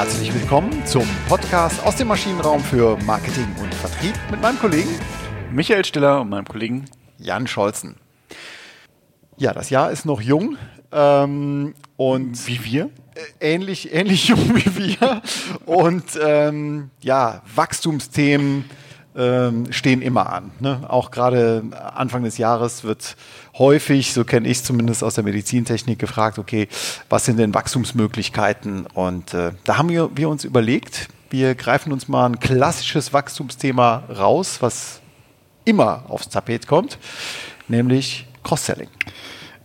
Herzlich 0.00 0.32
willkommen 0.32 0.86
zum 0.86 1.06
Podcast 1.28 1.84
aus 1.84 1.96
dem 1.96 2.08
Maschinenraum 2.08 2.64
für 2.64 2.96
Marketing 3.04 3.54
und 3.60 3.74
Vertrieb 3.74 4.14
mit 4.30 4.40
meinem 4.40 4.58
Kollegen 4.58 4.88
Michael 5.52 5.84
Stiller 5.84 6.22
und 6.22 6.30
meinem 6.30 6.46
Kollegen 6.46 6.86
Jan 7.18 7.46
Scholzen. 7.46 7.96
Ja, 9.36 9.52
das 9.52 9.68
Jahr 9.68 9.90
ist 9.90 10.06
noch 10.06 10.22
jung 10.22 10.56
ähm, 10.90 11.74
und 11.98 12.48
wie 12.48 12.64
wir 12.64 12.88
äh, 13.40 13.52
ähnlich 13.52 13.92
ähnlich 13.92 14.28
jung 14.28 14.56
wie 14.56 14.74
wir 14.74 15.20
und 15.66 16.18
ähm, 16.18 16.88
ja 17.02 17.42
Wachstumsthemen 17.54 18.64
ähm, 19.16 19.72
stehen 19.72 20.02
immer 20.02 20.32
an. 20.32 20.52
Ne? 20.60 20.82
Auch 20.88 21.10
gerade 21.10 21.62
Anfang 21.94 22.22
des 22.22 22.38
Jahres 22.38 22.84
wird 22.84 23.16
häufig, 23.58 24.12
so 24.12 24.24
kenne 24.24 24.48
ich 24.48 24.58
es 24.58 24.64
zumindest 24.64 25.02
aus 25.02 25.14
der 25.14 25.24
Medizintechnik, 25.24 25.98
gefragt, 25.98 26.38
okay, 26.38 26.68
was 27.08 27.24
sind 27.24 27.38
denn 27.38 27.52
Wachstumsmöglichkeiten? 27.54 28.86
Und 28.86 29.34
äh, 29.34 29.52
da 29.64 29.78
haben 29.78 29.88
wir, 29.88 30.10
wir 30.14 30.28
uns 30.28 30.44
überlegt, 30.44 31.08
wir 31.30 31.54
greifen 31.54 31.92
uns 31.92 32.08
mal 32.08 32.26
ein 32.26 32.40
klassisches 32.40 33.12
Wachstumsthema 33.12 34.04
raus, 34.16 34.58
was 34.60 35.00
immer 35.64 36.04
aufs 36.08 36.28
Tapet 36.28 36.66
kommt, 36.66 36.98
nämlich 37.68 38.26
Cross-Selling. 38.42 38.88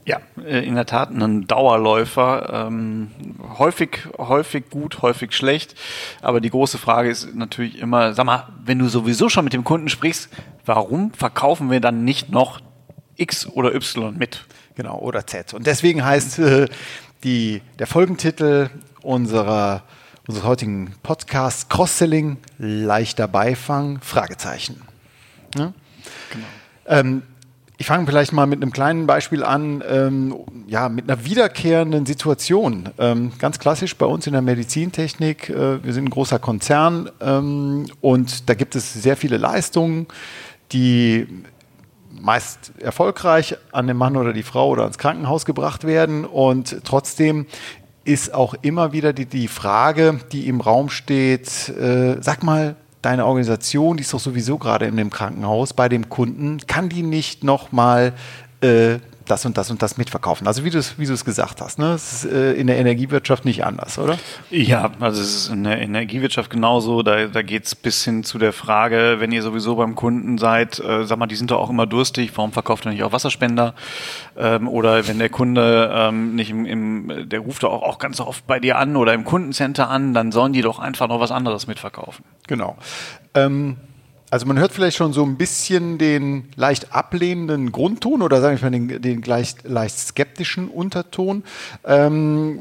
Ja, 0.05 0.19
äh, 0.43 0.65
in 0.65 0.75
der 0.75 0.85
Tat 0.85 1.09
ein 1.09 1.47
Dauerläufer. 1.47 2.67
Ähm, 2.67 3.11
häufig, 3.57 4.07
häufig 4.17 4.69
gut, 4.69 5.01
häufig 5.01 5.33
schlecht. 5.33 5.75
Aber 6.21 6.39
die 6.39 6.51
große 6.51 6.77
Frage 6.77 7.09
ist 7.09 7.33
natürlich 7.35 7.79
immer, 7.79 8.13
sag 8.13 8.25
mal, 8.25 8.47
wenn 8.63 8.77
du 8.77 8.87
sowieso 8.87 9.29
schon 9.29 9.43
mit 9.43 9.53
dem 9.53 9.63
Kunden 9.63 9.89
sprichst, 9.89 10.29
warum 10.63 11.11
verkaufen 11.13 11.71
wir 11.71 11.79
dann 11.79 12.03
nicht 12.03 12.29
noch 12.29 12.61
X 13.15 13.47
oder 13.47 13.73
Y 13.73 14.15
mit? 14.15 14.45
Genau, 14.75 14.99
oder 14.99 15.25
Z. 15.25 15.53
Und 15.53 15.65
deswegen 15.65 16.05
heißt 16.05 16.37
äh, 16.39 16.67
die, 17.23 17.61
der 17.79 17.87
Folgentitel 17.87 18.69
unserer, 19.01 19.83
unseres 20.27 20.45
heutigen 20.45 20.93
Podcasts 21.01 21.67
Cross-Selling, 21.69 22.37
leichter 22.59 23.27
Beifang, 23.27 23.99
Fragezeichen. 24.01 24.81
Ja? 25.55 25.73
Genau. 26.31 26.45
Ähm, 26.87 27.23
ich 27.77 27.87
fange 27.87 28.05
vielleicht 28.05 28.31
mal 28.31 28.45
mit 28.45 28.61
einem 28.61 28.71
kleinen 28.71 29.05
Beispiel 29.05 29.43
an, 29.43 29.83
ähm, 29.87 30.35
ja, 30.67 30.87
mit 30.89 31.09
einer 31.09 31.25
wiederkehrenden 31.25 32.05
Situation. 32.05 32.89
Ähm, 32.97 33.33
ganz 33.37 33.59
klassisch 33.59 33.95
bei 33.97 34.05
uns 34.05 34.27
in 34.27 34.33
der 34.33 34.41
Medizintechnik. 34.41 35.49
Äh, 35.49 35.83
wir 35.83 35.93
sind 35.93 36.05
ein 36.05 36.09
großer 36.09 36.39
Konzern 36.39 37.09
ähm, 37.19 37.87
und 38.01 38.49
da 38.49 38.53
gibt 38.53 38.75
es 38.75 38.93
sehr 38.93 39.17
viele 39.17 39.37
Leistungen, 39.37 40.07
die 40.71 41.27
meist 42.09 42.71
erfolgreich 42.79 43.57
an 43.71 43.87
den 43.87 43.97
Mann 43.97 44.15
oder 44.15 44.31
die 44.31 44.43
Frau 44.43 44.69
oder 44.69 44.83
ans 44.83 44.97
Krankenhaus 44.97 45.45
gebracht 45.45 45.85
werden 45.85 46.23
und 46.25 46.77
trotzdem 46.85 47.45
ist 48.05 48.33
auch 48.33 48.53
immer 48.61 48.93
wieder 48.93 49.13
die, 49.13 49.25
die 49.25 49.47
Frage, 49.47 50.19
die 50.31 50.47
im 50.47 50.61
Raum 50.61 50.89
steht, 50.89 51.69
äh, 51.69 52.21
sag 52.21 52.43
mal, 52.43 52.75
deine 53.05 53.25
Organisation, 53.25 53.97
die 53.97 54.01
ist 54.01 54.13
doch 54.13 54.19
sowieso 54.19 54.57
gerade 54.57 54.85
in 54.85 54.97
dem 54.97 55.09
Krankenhaus 55.09 55.73
bei 55.73 55.87
dem 55.89 56.09
Kunden, 56.09 56.59
kann 56.67 56.89
die 56.89 57.03
nicht 57.03 57.43
nochmal 57.43 58.13
äh, 58.61 58.97
das 59.25 59.45
und 59.45 59.57
das 59.57 59.71
und 59.71 59.81
das 59.81 59.97
mitverkaufen. 59.97 60.47
Also 60.47 60.63
wie 60.63 60.69
du 60.69 60.77
es 60.77 60.99
wie 60.99 61.05
gesagt 61.05 61.61
hast, 61.61 61.79
ne? 61.79 61.93
Es 61.93 62.23
ist 62.23 62.31
äh, 62.31 62.53
in 62.53 62.67
der 62.67 62.77
Energiewirtschaft 62.77 63.45
nicht 63.45 63.65
anders, 63.65 63.97
oder? 63.97 64.17
Ja, 64.49 64.91
also 64.99 65.21
es 65.21 65.35
ist 65.35 65.49
in 65.49 65.63
der 65.63 65.81
Energiewirtschaft 65.81 66.49
genauso. 66.49 67.03
Da, 67.03 67.27
da 67.27 67.41
geht 67.41 67.65
es 67.65 67.75
bis 67.75 68.03
hin 68.03 68.23
zu 68.23 68.37
der 68.37 68.53
Frage, 68.53 69.17
wenn 69.19 69.31
ihr 69.31 69.41
sowieso 69.41 69.75
beim 69.75 69.95
Kunden 69.95 70.37
seid, 70.37 70.79
äh, 70.79 71.05
sag 71.05 71.17
mal, 71.17 71.27
die 71.27 71.35
sind 71.35 71.51
doch 71.51 71.59
auch 71.59 71.69
immer 71.69 71.85
durstig, 71.85 72.31
warum 72.35 72.51
verkauft 72.51 72.85
ihr 72.85 72.91
nicht 72.91 73.03
auch 73.03 73.11
Wasserspender? 73.11 73.73
Ähm, 74.37 74.67
oder 74.67 75.07
wenn 75.07 75.19
der 75.19 75.29
Kunde 75.29 75.91
ähm, 75.93 76.35
nicht 76.35 76.49
im, 76.49 76.65
im, 76.65 77.29
der 77.29 77.39
ruft 77.39 77.63
doch 77.63 77.71
auch, 77.71 77.83
auch 77.83 77.97
ganz 77.97 78.19
oft 78.19 78.45
bei 78.47 78.59
dir 78.59 78.77
an 78.77 78.95
oder 78.95 79.13
im 79.13 79.23
Kundencenter 79.25 79.89
an, 79.89 80.13
dann 80.13 80.31
sollen 80.31 80.53
die 80.53 80.61
doch 80.61 80.79
einfach 80.79 81.07
noch 81.07 81.19
was 81.19 81.31
anderes 81.31 81.67
mitverkaufen. 81.67 82.25
Genau. 82.47 82.77
Ähm 83.33 83.77
also 84.31 84.45
man 84.45 84.57
hört 84.59 84.71
vielleicht 84.71 84.97
schon 84.97 85.13
so 85.13 85.23
ein 85.23 85.37
bisschen 85.37 85.97
den 85.97 86.49
leicht 86.55 86.93
ablehnenden 86.93 87.71
Grundton 87.71 88.21
oder 88.21 88.41
sagen 88.41 88.59
wir 88.59 88.69
mal 88.69 88.71
den, 88.71 89.01
den 89.01 89.21
leicht, 89.21 89.67
leicht 89.67 89.97
skeptischen 89.97 90.67
Unterton. 90.67 91.43
Ähm, 91.85 92.59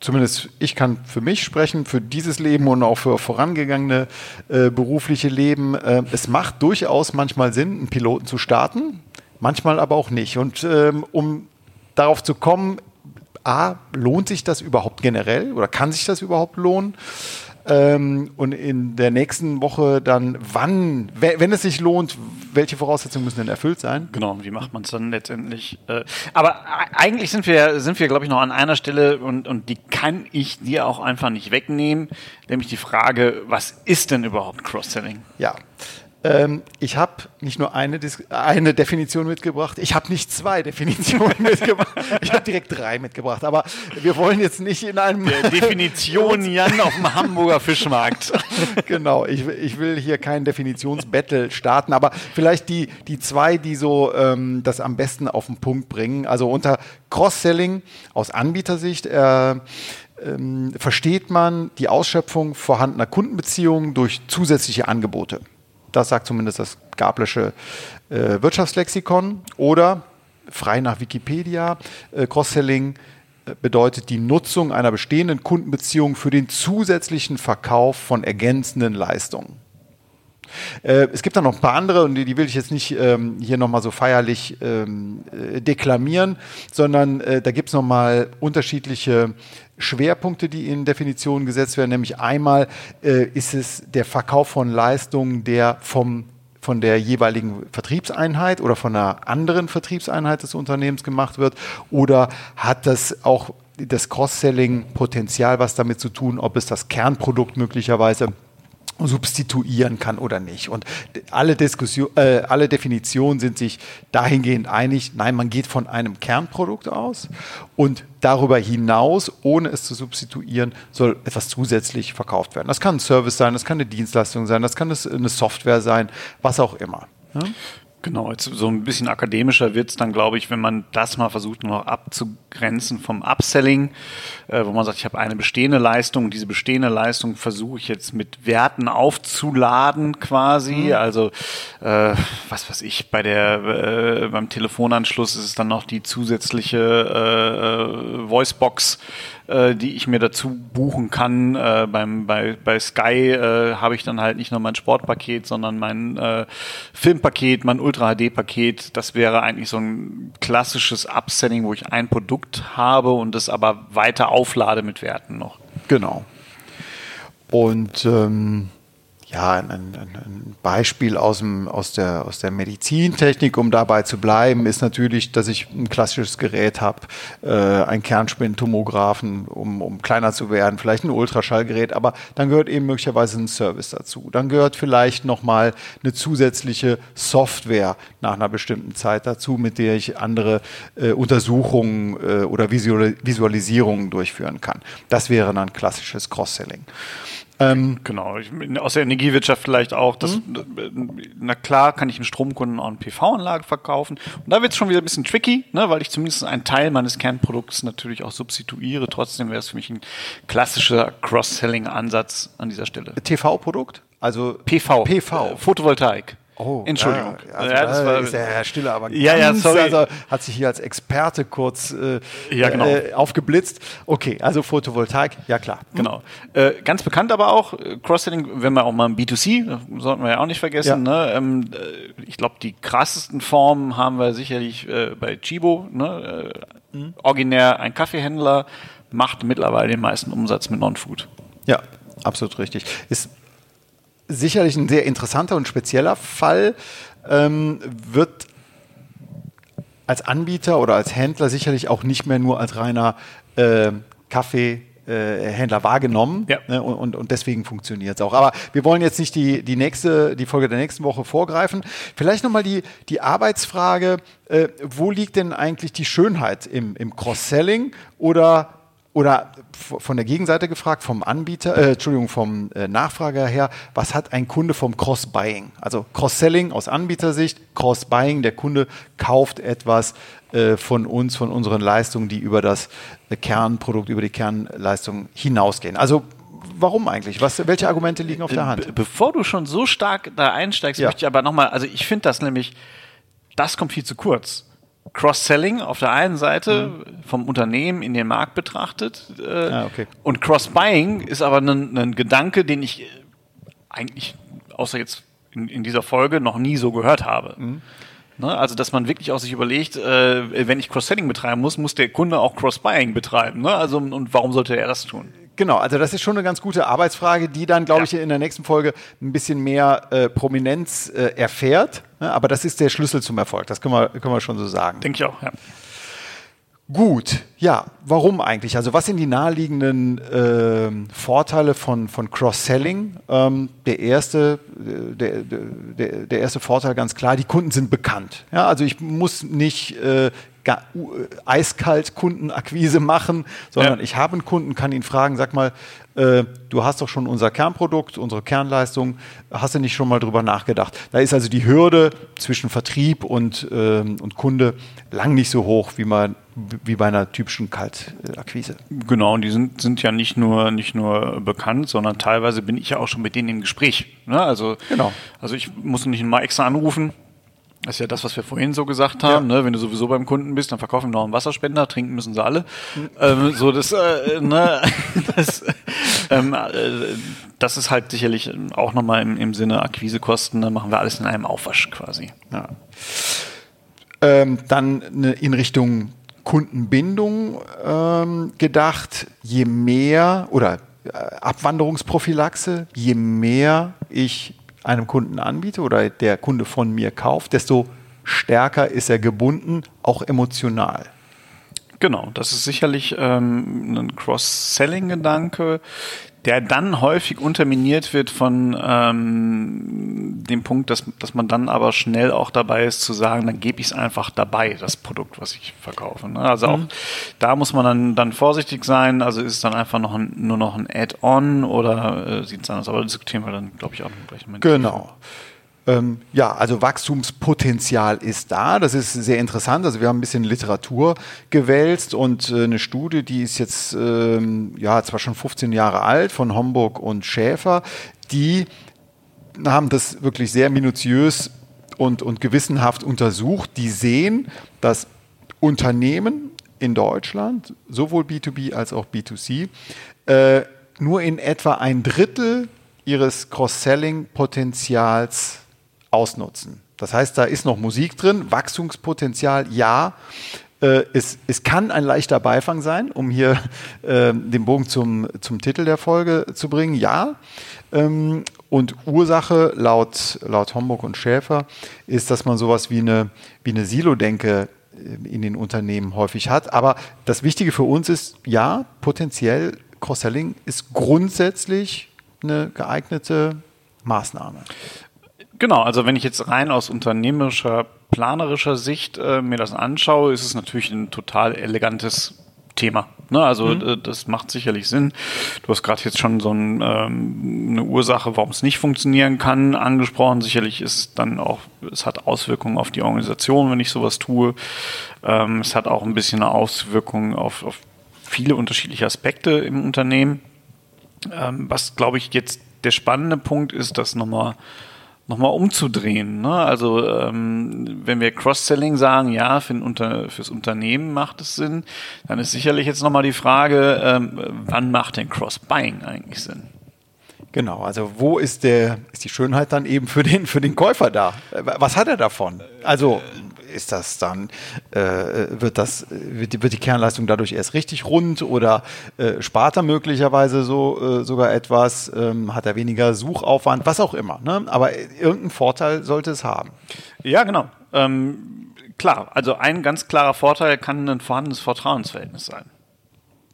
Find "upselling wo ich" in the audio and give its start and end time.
161.06-161.86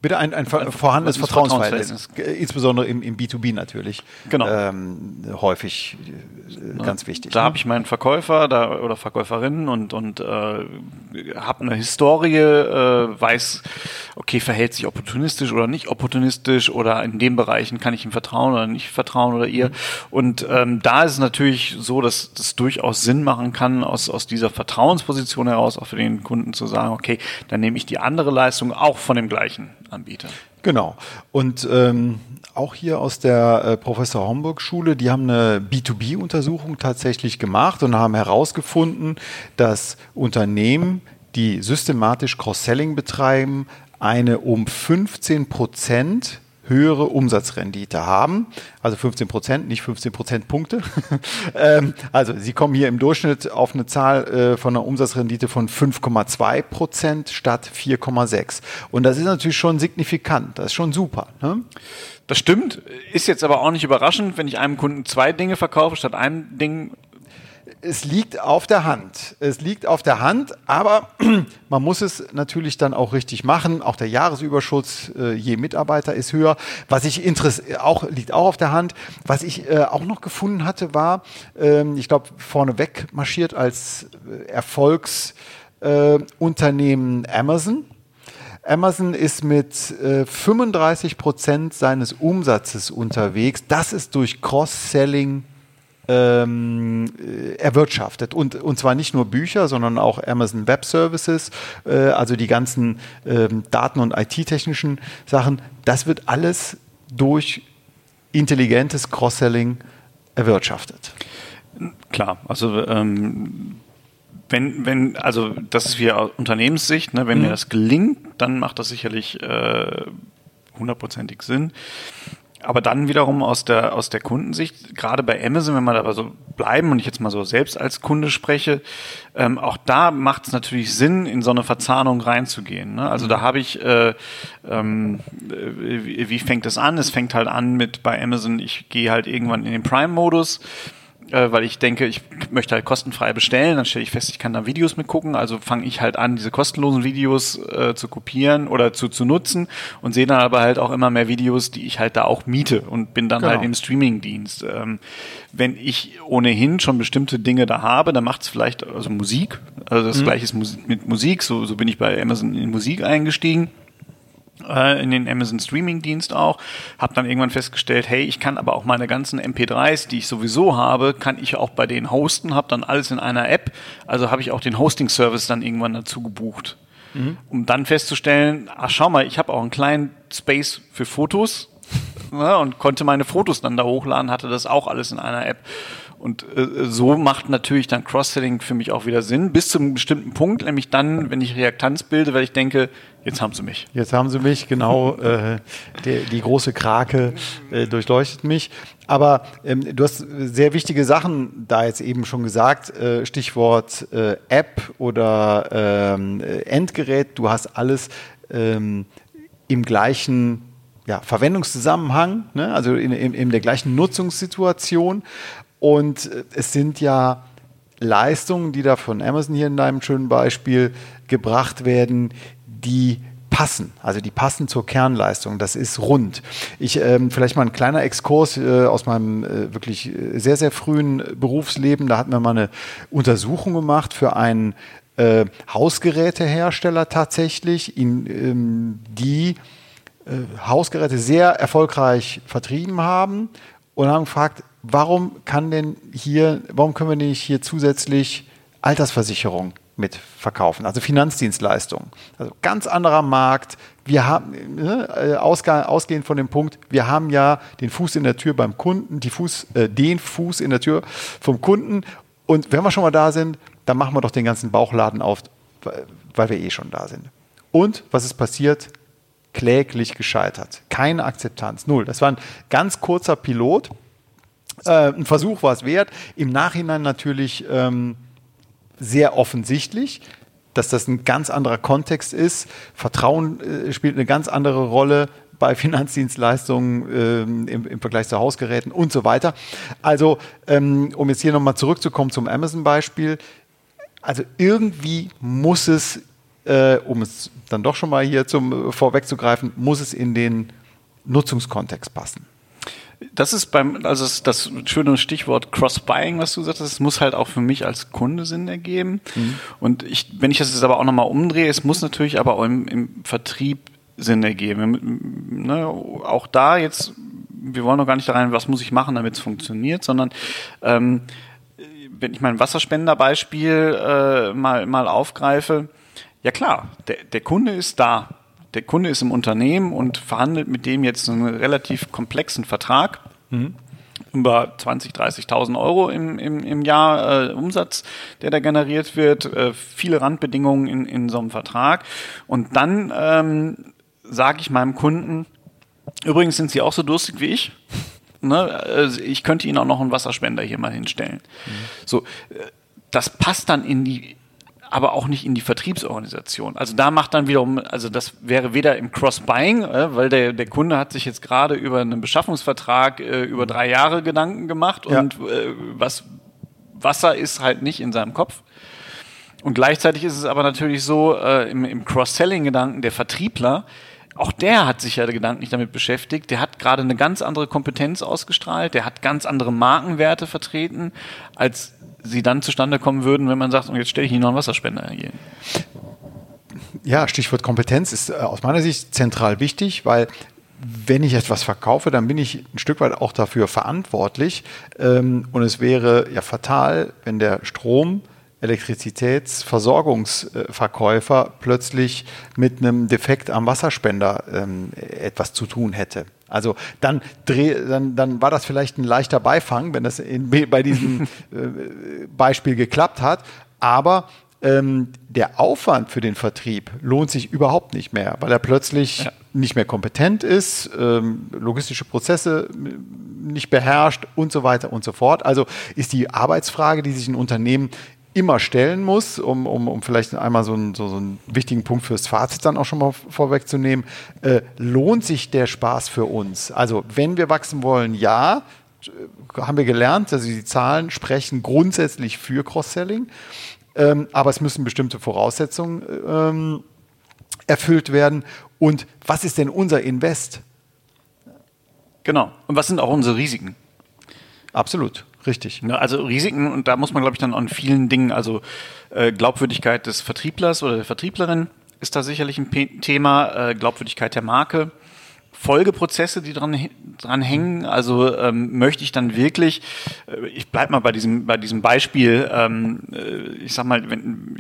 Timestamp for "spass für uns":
435.67-436.73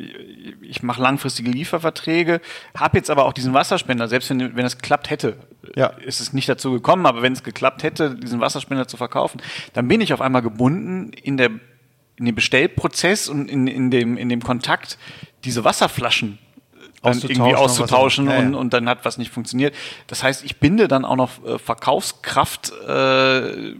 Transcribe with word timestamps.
ich 0.62 0.82
mache 0.82 1.02
langfristige 1.02 1.50
Lieferverträge, 1.50 2.40
habe 2.76 2.96
jetzt 2.96 3.10
aber 3.10 3.26
auch 3.26 3.32
diesen 3.32 3.52
Wasserspender, 3.52 4.08
selbst 4.08 4.30
wenn, 4.30 4.56
wenn 4.56 4.64
es 4.64 4.78
klappt 4.78 5.10
hätte, 5.10 5.36
ja. 5.74 5.88
ist 5.88 6.20
es 6.20 6.32
nicht 6.32 6.48
dazu 6.48 6.72
gekommen. 6.72 7.06
Aber 7.06 7.22
wenn 7.22 7.32
es 7.32 7.42
geklappt 7.42 7.82
hätte, 7.82 8.14
diesen 8.14 8.40
Wasserspender 8.40 8.88
zu 8.88 8.96
verkaufen, 8.96 9.42
dann 9.72 9.88
bin 9.88 10.00
ich 10.00 10.12
auf 10.14 10.20
einmal 10.20 10.42
gebunden 10.42 11.12
in 11.12 11.36
der 11.36 11.50
in 12.16 12.26
dem 12.26 12.36
Bestellprozess 12.36 13.28
und 13.28 13.50
in, 13.50 13.66
in, 13.66 13.90
dem, 13.90 14.16
in 14.16 14.28
dem 14.28 14.40
Kontakt 14.40 14.98
diese 15.44 15.64
Wasserflaschen 15.64 16.38
dann 17.04 17.18
irgendwie 17.18 17.54
auszutauschen 17.54 18.26
ja, 18.26 18.34
ja. 18.34 18.38
Und, 18.40 18.54
und 18.54 18.72
dann 18.72 18.88
hat 18.88 19.04
was 19.04 19.18
nicht 19.18 19.30
funktioniert. 19.30 19.74
Das 20.06 20.22
heißt, 20.22 20.44
ich 20.44 20.58
binde 20.58 20.88
dann 20.88 21.04
auch 21.04 21.16
noch 21.16 21.30
äh, 21.44 21.58
Verkaufskraft 21.58 22.72
äh, 22.88 23.74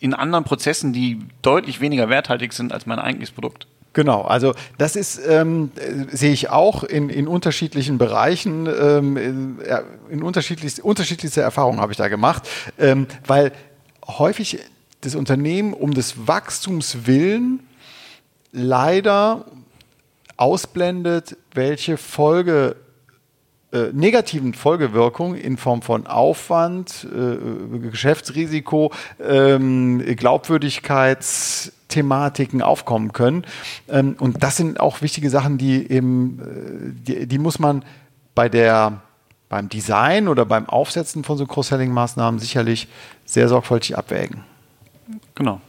in 0.00 0.14
anderen 0.14 0.44
Prozessen, 0.44 0.92
die 0.92 1.20
deutlich 1.42 1.80
weniger 1.80 2.08
werthaltig 2.08 2.52
sind 2.52 2.72
als 2.72 2.86
mein 2.86 2.98
eigentliches 2.98 3.32
Produkt. 3.32 3.66
Genau, 3.94 4.22
also 4.22 4.54
das 4.78 4.96
ist, 4.96 5.20
ähm, 5.28 5.70
sehe 6.10 6.32
ich 6.32 6.48
auch 6.48 6.82
in, 6.82 7.10
in 7.10 7.28
unterschiedlichen 7.28 7.98
Bereichen, 7.98 8.66
ähm, 8.66 9.16
in, 9.16 9.58
in 10.10 10.22
unterschiedlichste, 10.22 10.82
unterschiedlichste 10.82 11.42
Erfahrungen 11.42 11.80
habe 11.80 11.92
ich 11.92 11.98
da 11.98 12.08
gemacht, 12.08 12.48
ähm, 12.78 13.06
weil 13.26 13.52
häufig 14.06 14.60
das 15.02 15.14
Unternehmen 15.14 15.74
um 15.74 15.92
des 15.92 16.26
Wachstums 16.26 17.06
willen 17.06 17.60
leider 18.52 19.44
ausblendet, 20.42 21.38
welche 21.54 21.96
Folge 21.96 22.74
äh, 23.72 23.92
negativen 23.92 24.54
Folgewirkungen 24.54 25.36
in 25.36 25.56
Form 25.56 25.82
von 25.82 26.08
Aufwand, 26.08 27.06
äh, 27.14 27.36
Geschäftsrisiko, 27.78 28.90
ähm, 29.20 30.02
Glaubwürdigkeitsthematiken 30.16 32.60
aufkommen 32.60 33.12
können. 33.12 33.44
Ähm, 33.88 34.16
und 34.18 34.42
das 34.42 34.56
sind 34.56 34.80
auch 34.80 35.00
wichtige 35.00 35.30
Sachen, 35.30 35.58
die 35.58 35.88
eben, 35.88 36.40
äh, 36.40 36.90
die, 37.06 37.28
die 37.28 37.38
muss 37.38 37.60
man 37.60 37.84
bei 38.34 38.48
der 38.48 39.00
beim 39.48 39.68
Design 39.68 40.26
oder 40.26 40.44
beim 40.44 40.68
Aufsetzen 40.68 41.22
von 41.22 41.38
so 41.38 41.46
Cross-Selling-Maßnahmen 41.46 42.40
sicherlich 42.40 42.88
sehr 43.24 43.46
sorgfältig 43.48 43.96
abwägen. 43.96 44.42
Genau. 45.36 45.60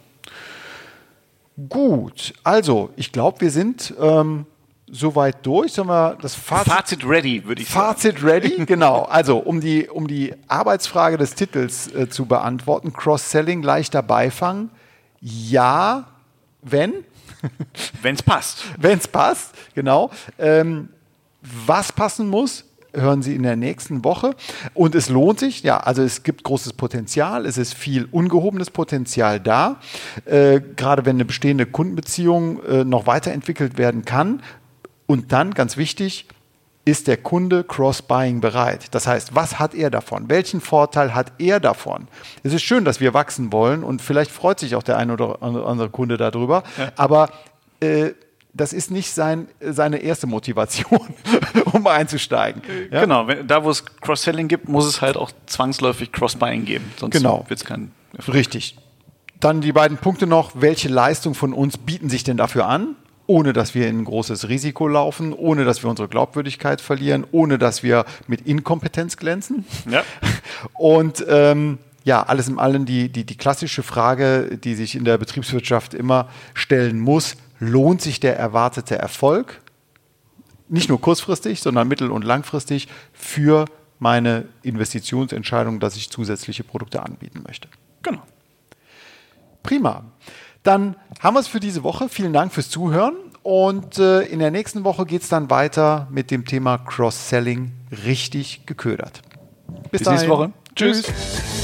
Gut, 1.70 2.34
also 2.44 2.90
ich 2.96 3.12
glaube, 3.12 3.42
wir 3.42 3.52
sind 3.52 3.94
ähm, 4.02 4.48
soweit 4.94 5.46
durch. 5.46 5.74
Sollen 5.74 5.90
wir 5.90 6.18
das 6.22 6.36
Fazit, 6.36 6.72
Fazit 6.72 7.06
ready, 7.06 7.44
würde 7.46 7.62
ich 7.62 7.68
Fazit 7.68 8.20
sagen. 8.20 8.28
Fazit 8.28 8.52
ready, 8.52 8.66
genau. 8.66 9.02
Also 9.04 9.38
um 9.38 9.60
die, 9.60 9.90
um 9.90 10.08
die 10.08 10.34
Arbeitsfrage 10.48 11.18
des 11.18 11.36
Titels 11.36 11.94
äh, 11.94 12.08
zu 12.08 12.26
beantworten, 12.26 12.94
Cross-Selling, 12.94 13.64
leichter 13.64 14.04
Beifang. 14.04 14.70
Ja, 15.20 16.06
wenn. 16.62 16.94
Wenn 18.02 18.16
es 18.16 18.24
passt. 18.24 18.64
Wenn 18.78 19.00
es 19.00 19.08
passt, 19.08 19.54
genau. 19.76 20.12
Ähm, 20.40 20.88
was 21.42 21.92
passen 21.92 22.30
muss, 22.30 22.64
hören 22.94 23.22
Sie 23.22 23.36
in 23.36 23.44
der 23.44 23.56
nächsten 23.56 24.04
Woche. 24.04 24.36
Und 24.74 24.96
es 24.96 25.10
lohnt 25.10 25.40
sich, 25.40 25.64
ja, 25.64 25.78
also 25.78 26.04
es 26.04 26.24
gibt 26.24 26.44
großes 26.44 26.74
Potenzial, 26.74 27.46
es 27.46 27.58
ist 27.58 27.74
viel 27.74 28.08
ungehobenes 28.12 28.70
Potenzial 28.70 29.40
da. 29.40 29.78
Äh, 30.26 30.62
gerade 30.76 31.06
wenn 31.06 31.18
eine 31.18 31.26
bestehende 31.26 31.66
Kundenbeziehung 31.66 32.64
äh, 32.64 32.84
noch 32.86 33.08
weiterentwickelt 33.08 33.78
werden 33.78 34.06
kann. 34.06 34.42
Und 35.06 35.32
dann, 35.32 35.54
ganz 35.54 35.78
wichtig, 35.78 36.26
ist 36.86 37.08
der 37.08 37.18
Kunde 37.18 37.64
Cross-Buying 37.64 38.42
bereit? 38.42 38.88
Das 38.92 39.08
heißt, 39.08 39.36
was 39.36 39.60
hat 39.60 39.74
er 39.74 39.90
davon? 39.90 40.30
Welchen 40.30 40.60
Vorteil 40.60 41.16
hat 41.16 41.32
er 41.38 41.60
davon? 41.60 42.08
Es 42.44 42.54
ist 42.54 42.64
schön, 42.64 42.84
dass 42.84 43.00
wir 43.00 43.14
wachsen 43.14 43.54
wollen 43.54 43.84
und 43.84 44.02
vielleicht 44.02 44.32
freut 44.32 44.60
sich 44.60 44.76
auch 44.76 44.84
der 44.84 44.98
eine 44.98 45.14
oder 45.14 45.42
andere 45.42 45.90
Kunde 45.90 46.18
darüber, 46.18 46.64
ja. 46.78 46.92
aber 46.98 47.30
äh, 47.80 48.12
das 48.54 48.72
ist 48.72 48.92
nicht 48.92 49.12
sein, 49.12 49.48
seine 49.60 49.98
erste 49.98 50.28
Motivation, 50.28 51.14
um 51.72 51.88
einzusteigen. 51.88 52.62
Ja? 52.92 53.02
Genau, 53.02 53.26
da 53.26 53.64
wo 53.64 53.72
es 53.72 53.84
Cross-Selling 53.86 54.48
gibt, 54.48 54.70
muss 54.70 54.86
es 54.86 55.02
halt 55.02 55.18
auch 55.18 55.32
zwangsläufig 55.48 56.12
Cross-Buying 56.12 56.66
geben. 56.66 56.92
Sonst 56.98 57.14
genau. 57.14 57.46
wird 57.48 57.60
es 57.60 57.66
kein 57.66 57.92
Erfolg. 58.16 58.38
Richtig. 58.38 58.78
Dann 59.40 59.62
die 59.62 59.72
beiden 59.72 59.98
Punkte 59.98 60.28
noch. 60.28 60.52
Welche 60.54 60.88
Leistung 60.88 61.34
von 61.34 61.52
uns 61.52 61.78
bieten 61.78 62.10
sich 62.10 62.24
denn 62.24 62.38
dafür 62.38 62.68
an? 62.68 62.96
Ohne 63.26 63.54
dass 63.54 63.74
wir 63.74 63.88
in 63.88 64.00
ein 64.00 64.06
großes 64.06 64.50
Risiko 64.50 64.88
laufen, 64.88 65.34
ohne 65.34 65.64
dass 65.64 65.82
wir 65.82 65.90
unsere 65.90 66.10
Glaubwürdigkeit 66.10 66.82
verlieren, 66.82 67.26
ohne 67.32 67.58
dass 67.58 67.84
wir 67.84 68.06
mit 68.28 68.42
Inkompetenz 68.42 69.18
glänzen. 69.18 69.66
Ja. 69.90 70.04
Und 70.74 71.26
ähm, 71.30 71.78
ja, 72.04 72.24
alles 72.24 72.50
in 72.50 72.60
allem 72.60 72.86
die, 72.86 73.10
die, 73.10 73.26
die 73.26 73.38
klassische 73.38 73.82
Frage, 73.82 74.58
die 74.58 74.76
sich 74.76 74.96
in 74.96 75.06
der 75.06 75.18
Betriebswirtschaft 75.18 75.94
immer 75.94 76.30
stellen 76.54 77.00
muss, 77.00 77.38
lohnt 77.60 78.02
sich 78.02 78.20
der 78.20 78.38
erwartete 78.38 78.98
Erfolg, 78.98 79.62
nicht 80.68 80.90
nur 80.90 81.00
kurzfristig, 81.00 81.62
sondern 81.62 81.88
mittel- 81.88 82.12
und 82.12 82.24
langfristig 82.24 82.88
für 83.14 83.66
meine 84.00 84.48
Investitionsentscheidung, 84.64 85.80
dass 85.80 85.96
ich 85.96 86.10
zusätzliche 86.10 86.64
Produkte 86.64 87.04
anbieten 87.04 87.44
möchte. 87.46 87.70
Genau. 88.02 88.22
Prima. 89.62 90.04
Dann 90.64 90.96
haben 91.20 91.36
wir 91.36 91.42
es 91.42 91.48
für 91.48 91.60
diese 91.60 91.84
Woche. 91.84 92.10
Vielen 92.10 92.34
Dank 92.34 92.54
fürs 92.54 92.70
Zuhören. 92.70 93.16
Und 93.44 94.00
äh, 94.00 94.22
in 94.22 94.40
der 94.40 94.52
nächsten 94.52 94.86
Woche 94.86 95.06
geht 95.06 95.22
es 95.22 95.30
dann 95.30 95.50
weiter 95.50 96.08
mit 96.10 96.32
dem 96.32 96.46
Thema 96.46 96.78
Cross-Selling 96.78 97.74
richtig 98.06 98.66
geködert. 98.66 99.22
Bis, 99.92 100.00
Bis 100.00 100.10
nächste 100.10 100.30
Woche. 100.30 100.54
Tschüss. 100.76 101.04
Tschüss. 101.04 101.63